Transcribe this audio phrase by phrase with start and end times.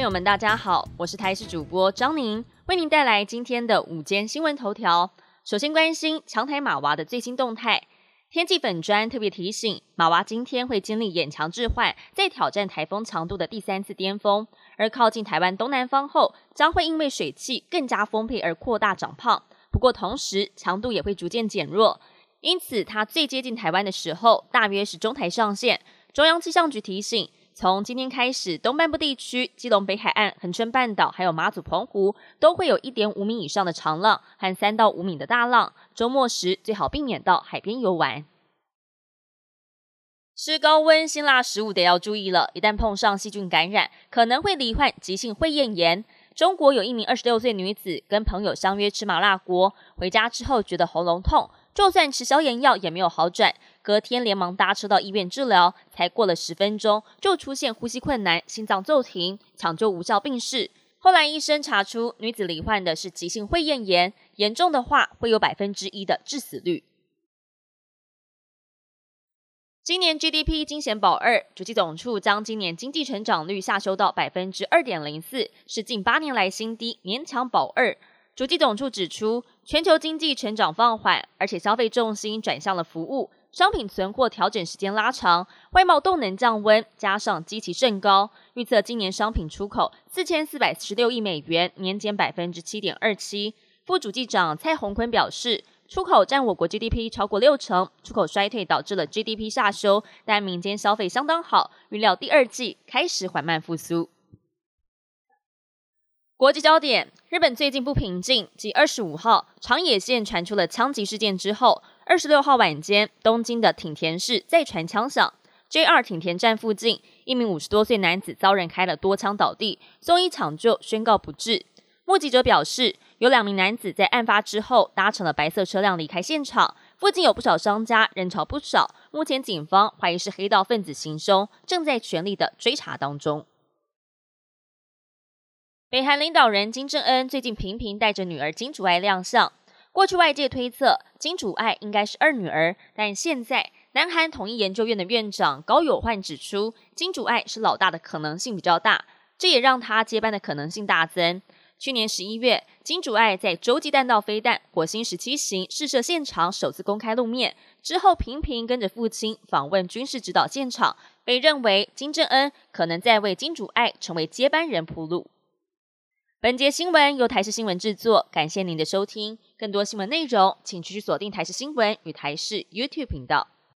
[0.00, 5.10] 朋友们，大家好，我是台视主播张宁，为您带来今天的午间新闻头条。
[5.44, 7.86] 首先关心强台马娃的最新动态。
[8.30, 14.46] 天气粉砖特别提醒，马娃今天会经历眼强置换，再挑战台风强度的第三次巅峰，
[14.78, 19.42] 而靠近台湾东南方后，将会因为水汽更加丰沛而扩大长胖。
[19.70, 22.00] 不过同时强度也会逐渐减弱，
[22.40, 25.78] 因此它最接近台湾的时候，大约是中台上线。
[26.14, 27.28] 中央气象局提醒。
[27.52, 35.72] 从今天开始，东半部地区、基隆北海岸、恒春半岛，还有马祖、澎湖，都会有一点五米以上的长浪和三到五米的大浪。
[35.94, 38.24] 周末时最好避免到海边游玩。
[40.34, 46.02] 吃高温辛辣食物得要注意了，一旦碰上细菌感染，可能会罹患急性会厌炎。
[46.34, 51.50] 中国有一名二十六岁女子跟朋友相约吃麻辣锅，回家之后觉得喉咙痛。
[51.72, 60.70] 就算吃消炎药也没有好转，隔天连忙搭车到医院治疗，才过了十分钟就出现呼吸困难、心脏骤停，抢救无效病逝。
[60.98, 66.84] 后来医生查出女子罹患的是急性会厌炎，严重的话会有百分之一的致死率。
[69.82, 77.96] 今年 GDP 惊险保二，主计总处将今年经济成长率下修到百分之二点零四，是近八年来新低，勉强保二。
[78.40, 93.54] 主计总处指出，全球经济成长放缓，而且消费重心转向了服务，商品存货调整时间拉长，外贸动能降温，加上基期甚高，预测今年商品出口四千四百十六亿美元，年减百分之七点二七。
[93.84, 104.08] 副主计长蔡宏坤表示，出口占我国 GDP 超过六成，出口衰退导致了 GDP 下修，但民间消费相当好，预料第二季开始缓慢复苏。
[106.38, 108.48] 国际焦点：日本最近不平静。
[108.56, 115.32] 继二十五号长野县传出了枪击事件之后，二十六号晚间，东京的挺田市再传枪响。
[115.70, 121.64] JR 挺田站附近，一名五十多岁男子遭人开了多枪倒地，送医抢救，宣告不治。
[122.04, 128.92] 目击者表示，有两名男子在案发之后搭乘了白色车辆离开现场，附近有不少商家，人潮不少。
[129.12, 133.46] 目前警方怀疑是黑道分子行凶，正在全力的追查当中。
[135.90, 139.52] 北韩领导人金正恩最近频频带着女儿金主爱亮相。
[139.90, 149.04] 过去外界推测金主爱应该是二女儿，但现在南韩统一研究院的院长高友焕指出，金主爱是老大的可能性比较大，
[149.36, 151.42] 这也让他接班的可能性大增。
[151.76, 165.26] 去年十一月，金主爱在洲际弹道飞弹火星十七型试射现场首次公开露面之后，频频跟着父亲访问军事指导现场，被认为金正恩可能在为金主爱成为接班人铺路。
[166.42, 169.36] 本节新闻由台视新闻制作，感谢您的收听。
[169.58, 173.46] 更多新闻内容，请继续锁定台视新闻与台视 YouTube 频道。